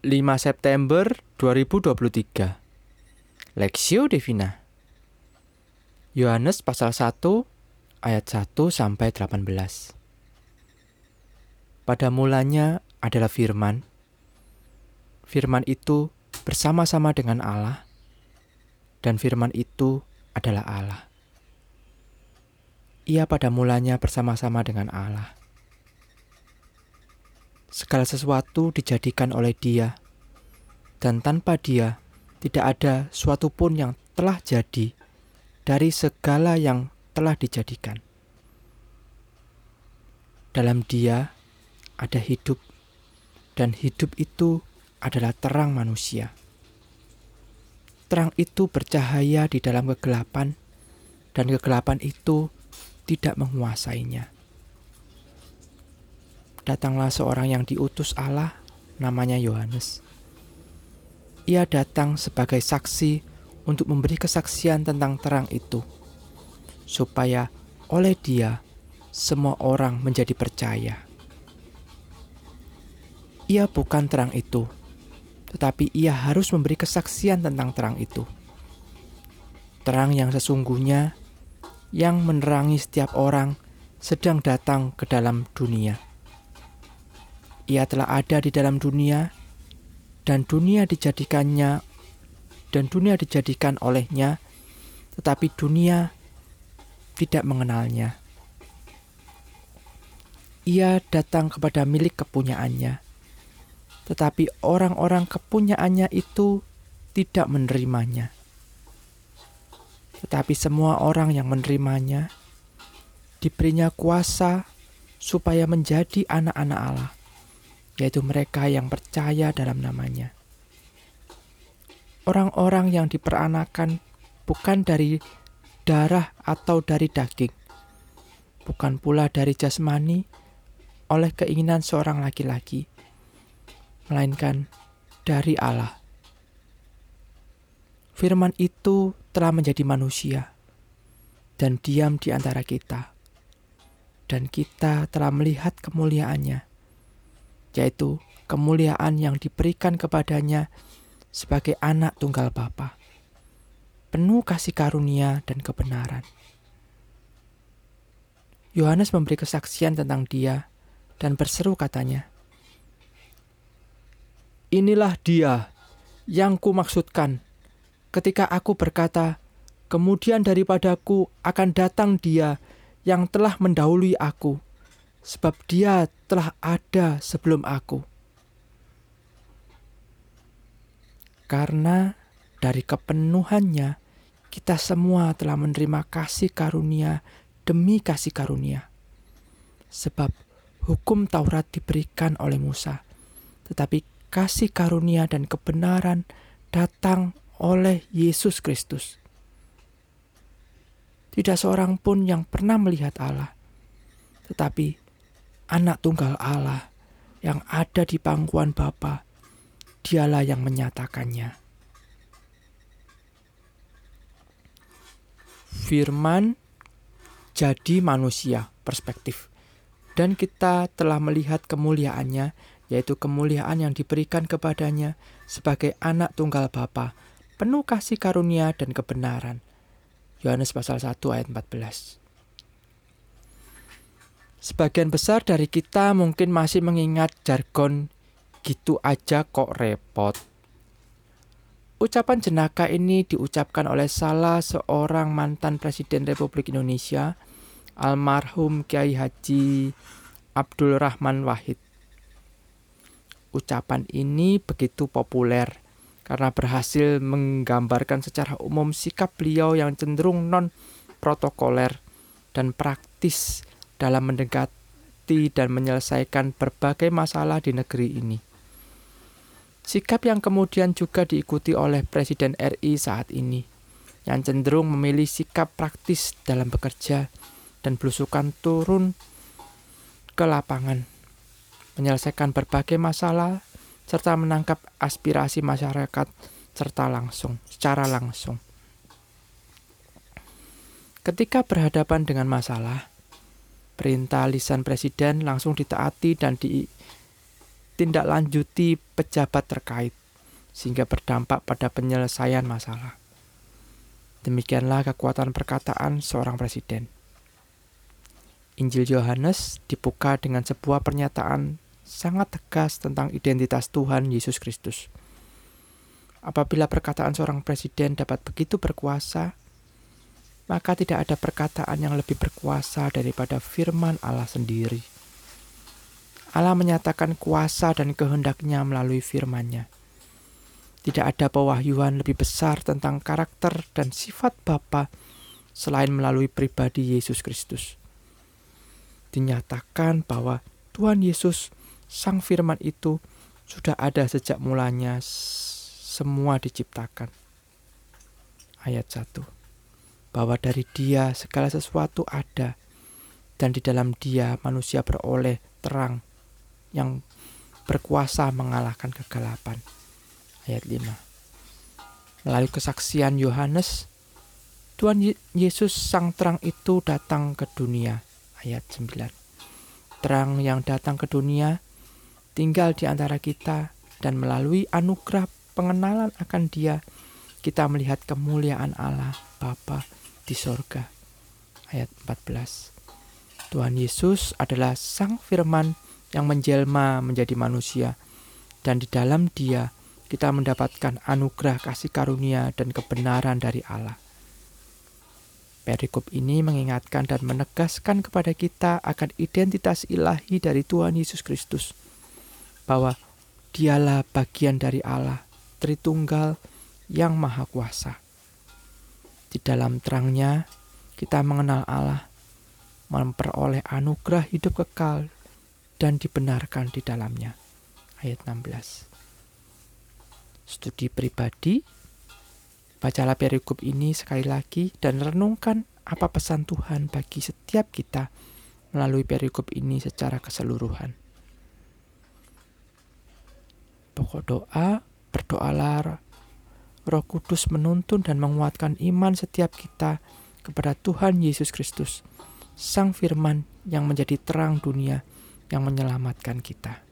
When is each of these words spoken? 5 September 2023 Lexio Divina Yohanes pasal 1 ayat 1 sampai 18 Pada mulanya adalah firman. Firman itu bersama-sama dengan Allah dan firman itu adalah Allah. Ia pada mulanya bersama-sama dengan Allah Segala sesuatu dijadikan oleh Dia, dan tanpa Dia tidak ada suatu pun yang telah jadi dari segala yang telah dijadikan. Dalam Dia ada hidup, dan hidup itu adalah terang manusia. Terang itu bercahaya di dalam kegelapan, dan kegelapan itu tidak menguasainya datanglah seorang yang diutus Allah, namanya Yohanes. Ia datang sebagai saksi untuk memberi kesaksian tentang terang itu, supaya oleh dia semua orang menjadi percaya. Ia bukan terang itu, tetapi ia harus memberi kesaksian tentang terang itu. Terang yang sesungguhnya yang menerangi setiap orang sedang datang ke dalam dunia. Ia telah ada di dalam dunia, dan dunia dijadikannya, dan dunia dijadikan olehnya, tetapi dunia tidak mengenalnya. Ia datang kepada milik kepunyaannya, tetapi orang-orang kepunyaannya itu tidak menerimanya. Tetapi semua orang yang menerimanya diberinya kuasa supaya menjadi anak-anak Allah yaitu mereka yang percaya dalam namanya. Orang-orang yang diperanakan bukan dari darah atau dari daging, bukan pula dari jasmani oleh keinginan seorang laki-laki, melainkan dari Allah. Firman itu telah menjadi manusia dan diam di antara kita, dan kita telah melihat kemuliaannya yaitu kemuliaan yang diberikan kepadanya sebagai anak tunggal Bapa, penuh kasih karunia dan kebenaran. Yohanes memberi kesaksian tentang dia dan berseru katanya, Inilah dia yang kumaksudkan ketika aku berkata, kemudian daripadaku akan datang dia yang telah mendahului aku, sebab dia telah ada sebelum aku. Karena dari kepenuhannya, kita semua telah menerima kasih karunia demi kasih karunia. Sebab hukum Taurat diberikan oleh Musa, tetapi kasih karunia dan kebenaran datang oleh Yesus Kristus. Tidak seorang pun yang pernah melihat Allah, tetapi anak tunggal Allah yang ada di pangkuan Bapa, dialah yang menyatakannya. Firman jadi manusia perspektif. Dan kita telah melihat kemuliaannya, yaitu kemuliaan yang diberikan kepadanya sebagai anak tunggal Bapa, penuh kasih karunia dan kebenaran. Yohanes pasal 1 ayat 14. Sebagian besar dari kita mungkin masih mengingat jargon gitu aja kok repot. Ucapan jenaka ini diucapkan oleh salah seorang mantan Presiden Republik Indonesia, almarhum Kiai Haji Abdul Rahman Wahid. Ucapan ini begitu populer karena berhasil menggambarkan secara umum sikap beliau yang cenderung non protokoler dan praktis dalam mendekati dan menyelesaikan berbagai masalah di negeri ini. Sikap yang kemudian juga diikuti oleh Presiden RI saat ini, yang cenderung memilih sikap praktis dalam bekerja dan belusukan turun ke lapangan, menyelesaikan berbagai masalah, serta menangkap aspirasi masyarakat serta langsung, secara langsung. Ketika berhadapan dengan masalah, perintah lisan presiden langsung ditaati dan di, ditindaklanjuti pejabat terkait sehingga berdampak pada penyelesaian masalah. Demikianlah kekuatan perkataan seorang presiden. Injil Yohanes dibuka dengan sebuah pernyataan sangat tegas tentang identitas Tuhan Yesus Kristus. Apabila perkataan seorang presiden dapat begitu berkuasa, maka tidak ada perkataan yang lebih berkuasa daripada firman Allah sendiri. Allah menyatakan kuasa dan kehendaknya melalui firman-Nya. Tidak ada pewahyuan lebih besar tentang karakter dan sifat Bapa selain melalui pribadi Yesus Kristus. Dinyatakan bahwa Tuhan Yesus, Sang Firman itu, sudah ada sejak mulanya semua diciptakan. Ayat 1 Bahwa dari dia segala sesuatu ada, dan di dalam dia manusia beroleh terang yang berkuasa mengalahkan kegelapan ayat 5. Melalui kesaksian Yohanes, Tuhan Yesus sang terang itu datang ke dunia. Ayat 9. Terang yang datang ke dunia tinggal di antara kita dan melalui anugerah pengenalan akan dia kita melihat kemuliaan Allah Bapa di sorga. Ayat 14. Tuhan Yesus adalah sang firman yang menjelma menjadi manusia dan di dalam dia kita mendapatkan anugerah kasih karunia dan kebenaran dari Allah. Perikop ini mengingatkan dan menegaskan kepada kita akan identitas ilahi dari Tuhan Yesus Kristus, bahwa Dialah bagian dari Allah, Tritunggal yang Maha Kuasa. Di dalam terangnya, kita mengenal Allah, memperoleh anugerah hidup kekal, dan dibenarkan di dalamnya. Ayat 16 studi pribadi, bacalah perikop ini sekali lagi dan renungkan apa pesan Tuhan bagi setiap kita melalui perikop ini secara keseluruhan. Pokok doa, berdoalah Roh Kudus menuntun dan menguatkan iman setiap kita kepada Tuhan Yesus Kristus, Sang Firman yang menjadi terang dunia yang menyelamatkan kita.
5 0.00 0.16
September 0.40 1.12
2023 1.36 2.56
Lexio 3.52 4.08
Divina 4.08 4.64
Yohanes 6.16 6.64
pasal 6.64 6.96
1 6.96 7.20
ayat 8.00 8.24
1 8.24 8.48
sampai 8.72 9.12
18 9.12 9.44
Pada 11.84 12.08
mulanya 12.08 12.80
adalah 13.04 13.28
firman. 13.28 13.84
Firman 15.28 15.68
itu 15.68 16.08
bersama-sama 16.48 17.12
dengan 17.12 17.44
Allah 17.44 17.84
dan 19.04 19.20
firman 19.20 19.52
itu 19.52 20.00
adalah 20.32 20.64
Allah. 20.64 21.12
Ia 23.04 23.28
pada 23.28 23.52
mulanya 23.52 24.00
bersama-sama 24.00 24.64
dengan 24.64 24.88
Allah 24.96 25.39
Segala 27.70 28.02
sesuatu 28.02 28.74
dijadikan 28.74 29.30
oleh 29.30 29.54
Dia, 29.54 29.94
dan 30.98 31.22
tanpa 31.22 31.54
Dia 31.54 32.02
tidak 32.42 32.64
ada 32.66 32.94
suatu 33.14 33.46
pun 33.46 33.78
yang 33.78 33.94
telah 34.18 34.42
jadi 34.42 34.90
dari 35.62 35.94
segala 35.94 36.58
yang 36.58 36.90
telah 37.14 37.38
dijadikan. 37.38 38.02
Dalam 40.50 40.82
Dia 40.82 41.30
ada 41.94 42.18
hidup, 42.18 42.58
dan 43.54 43.70
hidup 43.78 44.18
itu 44.18 44.66
adalah 44.98 45.30
terang 45.30 45.70
manusia. 45.70 46.34
Terang 48.10 48.34
itu 48.34 48.66
bercahaya 48.66 49.46
di 49.46 49.62
dalam 49.62 49.86
kegelapan, 49.94 50.58
dan 51.38 51.46
kegelapan 51.46 52.02
itu 52.02 52.50
tidak 53.06 53.38
menguasainya 53.38 54.39
datanglah 56.64 57.08
seorang 57.08 57.52
yang 57.52 57.62
diutus 57.64 58.12
Allah, 58.16 58.56
namanya 59.00 59.40
Yohanes. 59.40 60.04
Ia 61.48 61.64
datang 61.64 62.20
sebagai 62.20 62.60
saksi 62.60 63.24
untuk 63.64 63.88
memberi 63.88 64.20
kesaksian 64.20 64.84
tentang 64.84 65.16
terang 65.16 65.48
itu, 65.48 65.80
supaya 66.84 67.48
oleh 67.90 68.14
dia 68.14 68.62
semua 69.10 69.58
orang 69.58 69.98
menjadi 69.98 70.32
percaya. 70.36 70.96
Ia 73.50 73.66
bukan 73.66 74.06
terang 74.06 74.30
itu, 74.30 74.70
tetapi 75.50 75.90
ia 75.90 76.14
harus 76.14 76.54
memberi 76.54 76.78
kesaksian 76.78 77.42
tentang 77.42 77.74
terang 77.74 77.96
itu. 77.98 78.22
Terang 79.82 80.14
yang 80.14 80.30
sesungguhnya 80.30 81.18
yang 81.90 82.22
menerangi 82.22 82.78
setiap 82.78 83.18
orang 83.18 83.58
sedang 83.98 84.38
datang 84.38 84.94
ke 84.94 85.02
dalam 85.10 85.50
dunia. 85.50 86.09
Ia 87.70 87.86
telah 87.86 88.10
ada 88.10 88.42
di 88.42 88.50
dalam 88.50 88.82
dunia, 88.82 89.30
dan 90.26 90.42
dunia 90.42 90.90
dijadikannya, 90.90 91.78
dan 92.74 92.84
dunia 92.90 93.14
dijadikan 93.14 93.78
olehnya, 93.78 94.42
tetapi 95.14 95.54
dunia 95.54 96.10
tidak 97.14 97.46
mengenalnya. 97.46 98.18
Ia 100.66 100.98
datang 101.14 101.46
kepada 101.46 101.86
milik 101.86 102.26
kepunyaannya, 102.26 102.98
tetapi 104.10 104.50
orang-orang 104.66 105.30
kepunyaannya 105.30 106.10
itu 106.10 106.66
tidak 107.14 107.46
menerimanya. 107.46 108.34
Tetapi 110.26 110.58
semua 110.58 110.98
orang 111.06 111.30
yang 111.38 111.46
menerimanya 111.46 112.34
diberinya 113.38 113.94
kuasa 113.94 114.66
supaya 115.22 115.70
menjadi 115.70 116.26
anak-anak 116.26 116.80
Allah 116.82 117.19
yaitu 117.96 118.22
mereka 118.22 118.70
yang 118.70 118.86
percaya 118.86 119.50
dalam 119.50 119.82
namanya. 119.82 120.36
Orang-orang 122.28 122.92
yang 122.92 123.08
diperanakan 123.08 123.98
bukan 124.44 124.86
dari 124.86 125.18
darah 125.82 126.30
atau 126.44 126.84
dari 126.84 127.10
daging, 127.10 127.50
bukan 128.62 129.02
pula 129.02 129.26
dari 129.26 129.56
jasmani 129.56 130.22
oleh 131.10 131.34
keinginan 131.34 131.82
seorang 131.82 132.22
laki-laki, 132.22 132.86
melainkan 134.06 134.70
dari 135.26 135.58
Allah. 135.58 135.98
Firman 138.14 138.54
itu 138.60 139.16
telah 139.34 139.50
menjadi 139.50 139.82
manusia 139.82 140.54
dan 141.58 141.80
diam 141.82 142.20
di 142.20 142.30
antara 142.30 142.62
kita, 142.62 143.10
dan 144.30 144.46
kita 144.46 145.10
telah 145.10 145.34
melihat 145.34 145.74
kemuliaannya 145.82 146.69
yaitu 147.76 148.18
kemuliaan 148.50 149.16
yang 149.20 149.38
diberikan 149.38 149.94
kepadanya 149.94 150.70
sebagai 151.30 151.78
anak 151.78 152.18
tunggal 152.18 152.50
Bapa, 152.50 152.98
penuh 154.10 154.42
kasih 154.42 154.74
karunia 154.74 155.46
dan 155.46 155.62
kebenaran. 155.62 156.26
Yohanes 158.74 159.10
memberi 159.10 159.38
kesaksian 159.38 159.98
tentang 159.98 160.26
dia 160.26 160.70
dan 161.18 161.34
berseru 161.34 161.74
katanya, 161.74 162.26
Inilah 164.70 165.18
dia 165.26 165.74
yang 166.30 166.54
kumaksudkan 166.54 167.42
ketika 168.14 168.46
aku 168.46 168.78
berkata, 168.78 169.42
kemudian 169.90 170.46
daripadaku 170.46 171.26
akan 171.42 171.74
datang 171.74 172.14
dia 172.14 172.62
yang 173.02 173.26
telah 173.26 173.58
mendahului 173.58 174.14
aku, 174.14 174.62
sebab 175.20 175.56
dia 175.68 176.08
telah 176.28 176.56
ada 176.60 177.20
sebelum 177.20 177.64
aku. 177.64 178.04
Karena 181.50 182.14
dari 182.62 182.86
kepenuhannya, 182.86 183.98
kita 184.54 184.78
semua 184.78 185.34
telah 185.34 185.58
menerima 185.58 186.06
kasih 186.06 186.54
karunia 186.54 187.26
demi 187.66 187.98
kasih 187.98 188.30
karunia. 188.30 188.86
Sebab 189.90 190.30
hukum 190.86 191.26
Taurat 191.26 191.66
diberikan 191.74 192.38
oleh 192.38 192.62
Musa, 192.62 193.02
tetapi 193.66 194.30
kasih 194.30 194.70
karunia 194.70 195.26
dan 195.26 195.50
kebenaran 195.50 196.22
datang 196.70 197.34
oleh 197.58 198.06
Yesus 198.14 198.62
Kristus. 198.62 199.18
Tidak 201.34 201.58
seorang 201.58 201.98
pun 201.98 202.26
yang 202.26 202.46
pernah 202.46 202.78
melihat 202.78 203.18
Allah, 203.18 203.54
tetapi 204.46 204.99
anak 205.70 206.02
tunggal 206.02 206.34
Allah 206.42 206.90
yang 207.40 207.64
ada 207.70 208.04
di 208.04 208.20
pangkuan 208.20 208.76
Bapa, 208.76 209.24
dialah 210.04 210.44
yang 210.44 210.60
menyatakannya. 210.60 211.56
Firman 215.70 216.58
jadi 217.54 218.02
manusia 218.04 218.74
perspektif. 218.82 219.48
Dan 220.18 220.36
kita 220.36 220.90
telah 220.92 221.22
melihat 221.22 221.64
kemuliaannya, 221.64 222.52
yaitu 222.92 223.14
kemuliaan 223.16 223.80
yang 223.80 223.94
diberikan 223.94 224.44
kepadanya 224.44 225.16
sebagai 225.46 225.96
anak 226.02 226.34
tunggal 226.36 226.68
Bapa, 226.68 227.16
penuh 227.56 227.86
kasih 227.86 228.20
karunia 228.20 228.74
dan 228.76 228.90
kebenaran. 228.92 229.64
Yohanes 230.44 230.74
pasal 230.76 231.00
1 231.00 231.16
ayat 231.32 231.48
14. 231.48 232.19
Sebagian 234.60 235.08
besar 235.08 235.40
dari 235.40 235.64
kita 235.72 236.12
mungkin 236.12 236.52
masih 236.52 236.84
mengingat 236.84 237.32
jargon 237.48 238.12
gitu 238.60 239.00
aja 239.00 239.48
kok 239.48 239.72
repot. 239.80 240.36
Ucapan 241.96 242.44
jenaka 242.44 242.84
ini 242.84 243.24
diucapkan 243.24 243.88
oleh 243.88 244.04
salah 244.04 244.60
seorang 244.60 245.32
mantan 245.32 245.80
Presiden 245.80 246.28
Republik 246.28 246.68
Indonesia, 246.68 247.40
almarhum 247.96 248.84
Kiai 248.84 249.16
Haji 249.16 249.96
Abdul 250.52 251.00
Rahman 251.00 251.48
Wahid. 251.48 251.80
Ucapan 253.56 254.04
ini 254.12 254.60
begitu 254.60 255.08
populer 255.08 255.80
karena 256.20 256.52
berhasil 256.52 257.16
menggambarkan 257.16 258.20
secara 258.20 258.60
umum 258.60 258.92
sikap 258.92 259.40
beliau 259.40 259.72
yang 259.72 259.96
cenderung 259.96 260.52
non 260.52 260.68
protokoler 261.16 261.96
dan 262.52 262.76
praktis 262.76 263.64
dalam 264.00 264.32
mendekati 264.32 265.52
dan 265.52 265.68
menyelesaikan 265.68 266.56
berbagai 266.56 267.12
masalah 267.12 267.60
di 267.60 267.76
negeri 267.76 268.16
ini. 268.16 268.40
Sikap 269.84 270.24
yang 270.24 270.40
kemudian 270.40 270.96
juga 270.96 271.28
diikuti 271.28 271.76
oleh 271.76 272.00
Presiden 272.08 272.56
RI 272.56 272.96
saat 272.96 273.28
ini, 273.28 273.60
yang 274.24 274.40
cenderung 274.40 274.88
memilih 274.88 275.28
sikap 275.28 275.76
praktis 275.76 276.32
dalam 276.48 276.72
bekerja 276.72 277.28
dan 277.84 278.00
belusukan 278.00 278.56
turun 278.64 279.12
ke 280.32 280.44
lapangan, 280.48 281.04
menyelesaikan 282.00 282.56
berbagai 282.56 282.96
masalah, 282.96 283.60
serta 284.08 284.32
menangkap 284.40 284.80
aspirasi 284.96 285.60
masyarakat 285.60 286.28
serta 286.74 287.12
langsung, 287.12 287.60
secara 287.68 288.08
langsung. 288.08 288.56
Ketika 291.20 291.60
berhadapan 291.60 292.24
dengan 292.24 292.48
masalah, 292.48 293.09
perintah 294.00 294.48
lisan 294.48 294.80
presiden 294.80 295.44
langsung 295.44 295.76
ditaati 295.76 296.32
dan 296.40 296.56
di, 296.56 296.88
ditindaklanjuti 298.00 298.96
pejabat 298.96 299.68
terkait 299.68 300.16
sehingga 300.72 301.04
berdampak 301.04 301.60
pada 301.68 301.92
penyelesaian 301.92 302.64
masalah. 302.64 303.20
Demikianlah 304.40 305.04
kekuatan 305.04 305.52
perkataan 305.52 306.24
seorang 306.24 306.56
presiden. 306.56 307.12
Injil 308.80 309.04
Yohanes 309.04 309.84
dibuka 309.84 310.40
dengan 310.40 310.64
sebuah 310.64 311.04
pernyataan 311.04 311.76
sangat 312.08 312.56
tegas 312.56 312.96
tentang 312.96 313.28
identitas 313.36 313.92
Tuhan 313.92 314.32
Yesus 314.32 314.56
Kristus. 314.56 315.12
Apabila 316.40 316.88
perkataan 316.88 317.36
seorang 317.36 317.60
presiden 317.60 318.16
dapat 318.16 318.40
begitu 318.40 318.80
berkuasa, 318.80 319.59
maka 320.70 320.94
tidak 320.94 321.26
ada 321.26 321.34
perkataan 321.34 321.98
yang 321.98 322.14
lebih 322.14 322.38
berkuasa 322.38 323.10
daripada 323.10 323.58
firman 323.58 324.22
Allah 324.22 324.46
sendiri. 324.46 325.02
Allah 326.54 326.78
menyatakan 326.78 327.34
kuasa 327.34 327.90
dan 327.90 328.14
kehendaknya 328.14 328.86
melalui 328.86 329.18
firman-Nya. 329.18 329.90
Tidak 331.02 331.26
ada 331.26 331.50
pewahyuan 331.50 332.22
lebih 332.22 332.38
besar 332.38 332.78
tentang 332.86 333.18
karakter 333.18 333.82
dan 333.98 334.14
sifat 334.14 334.54
Bapa 334.62 335.10
selain 335.74 336.14
melalui 336.14 336.46
pribadi 336.46 337.18
Yesus 337.18 337.42
Kristus. 337.42 337.98
Dinyatakan 339.34 340.22
bahwa 340.22 340.62
Tuhan 340.94 341.26
Yesus, 341.26 341.74
Sang 342.06 342.38
Firman 342.38 342.78
itu, 342.78 343.18
sudah 343.66 343.98
ada 343.98 344.26
sejak 344.26 344.58
mulanya 344.62 345.18
semua 345.22 346.62
diciptakan. 346.62 347.30
Ayat 348.86 349.06
1 349.10 349.59
Bahwa 350.30 350.54
dari 350.58 350.86
dia 350.94 351.34
segala 351.34 351.66
sesuatu 351.66 352.22
ada, 352.30 352.78
dan 353.60 353.76
di 353.76 353.84
dalam 353.84 354.16
dia 354.16 354.56
manusia 354.64 355.04
beroleh 355.04 355.60
terang 355.84 356.24
yang 356.96 357.20
berkuasa 357.84 358.48
mengalahkan 358.54 359.12
kegelapan 359.12 359.82
ayat 360.64 360.86
5. 360.88 362.46
Melalui 362.48 362.70
kesaksian 362.72 363.36
Yohanes, 363.36 364.08
Tuhan 364.96 365.20
Yesus 365.52 365.92
sang 365.92 366.32
terang 366.32 366.56
itu 366.64 367.04
datang 367.04 367.52
ke 367.52 367.68
dunia. 367.72 368.24
Ayat 368.64 368.84
9. 368.88 369.28
Terang 370.20 370.60
yang 370.60 370.84
datang 370.84 371.16
ke 371.16 371.24
dunia 371.28 371.80
tinggal 372.52 372.92
di 372.92 373.08
antara 373.08 373.40
kita 373.40 373.92
dan 374.20 374.36
melalui 374.36 374.84
anugerah 374.92 375.48
pengenalan 375.72 376.28
akan 376.36 376.68
dia 376.68 377.00
kita 377.60 377.84
melihat 377.92 378.20
kemuliaan 378.24 378.96
Allah 378.96 379.36
Bapa 379.60 380.04
di 380.48 380.56
sorga. 380.56 381.08
Ayat 381.92 382.08
14. 382.24 383.70
Tuhan 383.70 383.94
Yesus 384.00 384.56
adalah 384.56 384.96
sang 384.96 385.36
firman 385.36 385.94
yang 386.32 386.48
menjelma 386.48 387.20
menjadi 387.20 387.54
manusia 387.54 388.16
dan 388.80 388.98
di 388.98 389.06
dalam 389.06 389.52
dia 389.52 389.92
kita 390.30 390.50
mendapatkan 390.54 391.20
anugerah 391.26 391.82
kasih 391.82 392.08
karunia 392.08 392.72
dan 392.74 392.94
kebenaran 392.94 393.58
dari 393.58 393.82
Allah. 393.86 394.16
Perikop 395.82 396.30
ini 396.30 396.62
mengingatkan 396.62 397.26
dan 397.26 397.42
menegaskan 397.42 398.22
kepada 398.22 398.54
kita 398.54 399.02
akan 399.02 399.34
identitas 399.42 400.06
ilahi 400.06 400.62
dari 400.62 400.86
Tuhan 400.86 401.18
Yesus 401.18 401.42
Kristus, 401.42 401.96
bahwa 402.86 403.18
Dialah 403.70 404.26
bagian 404.34 404.82
dari 404.82 404.98
Allah, 405.06 405.46
Tritunggal 405.78 406.58
yang 407.10 407.34
Maha 407.34 407.66
Kuasa. 407.66 408.22
Di 409.50 409.58
dalam 409.58 409.98
terangnya, 409.98 410.62
kita 411.18 411.42
mengenal 411.42 411.82
Allah, 411.90 412.30
memperoleh 413.10 413.82
anugerah 413.82 414.46
hidup 414.46 414.86
kekal, 414.86 415.26
dan 415.98 416.16
dibenarkan 416.22 416.88
di 416.94 417.02
dalamnya. 417.02 417.58
Ayat 418.22 418.46
16 418.46 419.10
studi 420.70 421.10
pribadi, 421.10 421.82
bacalah 423.02 423.34
perikop 423.34 423.82
ini 423.82 424.14
sekali 424.14 424.46
lagi 424.46 424.94
dan 425.02 425.18
renungkan 425.18 425.82
apa 426.06 426.30
pesan 426.30 426.62
Tuhan 426.62 427.10
bagi 427.10 427.42
setiap 427.42 427.90
kita 427.90 428.30
melalui 428.94 429.26
perikop 429.26 429.74
ini 429.74 429.98
secara 429.98 430.38
keseluruhan. 430.38 431.18
Pokok 434.14 434.42
doa, 434.46 435.02
berdoalah 435.34 436.22
Roh 437.10 437.26
Kudus 437.26 437.66
menuntun 437.74 438.22
dan 438.22 438.38
menguatkan 438.38 438.94
iman 439.02 439.34
setiap 439.34 439.74
kita 439.74 440.22
kepada 440.62 440.94
Tuhan 440.94 441.42
Yesus 441.42 441.74
Kristus, 441.74 442.22
Sang 442.78 443.10
Firman 443.10 443.66
yang 443.82 444.06
menjadi 444.06 444.38
terang 444.38 444.78
dunia 444.78 445.26
yang 445.74 445.82
menyelamatkan 445.82 446.62
kita. 446.62 447.09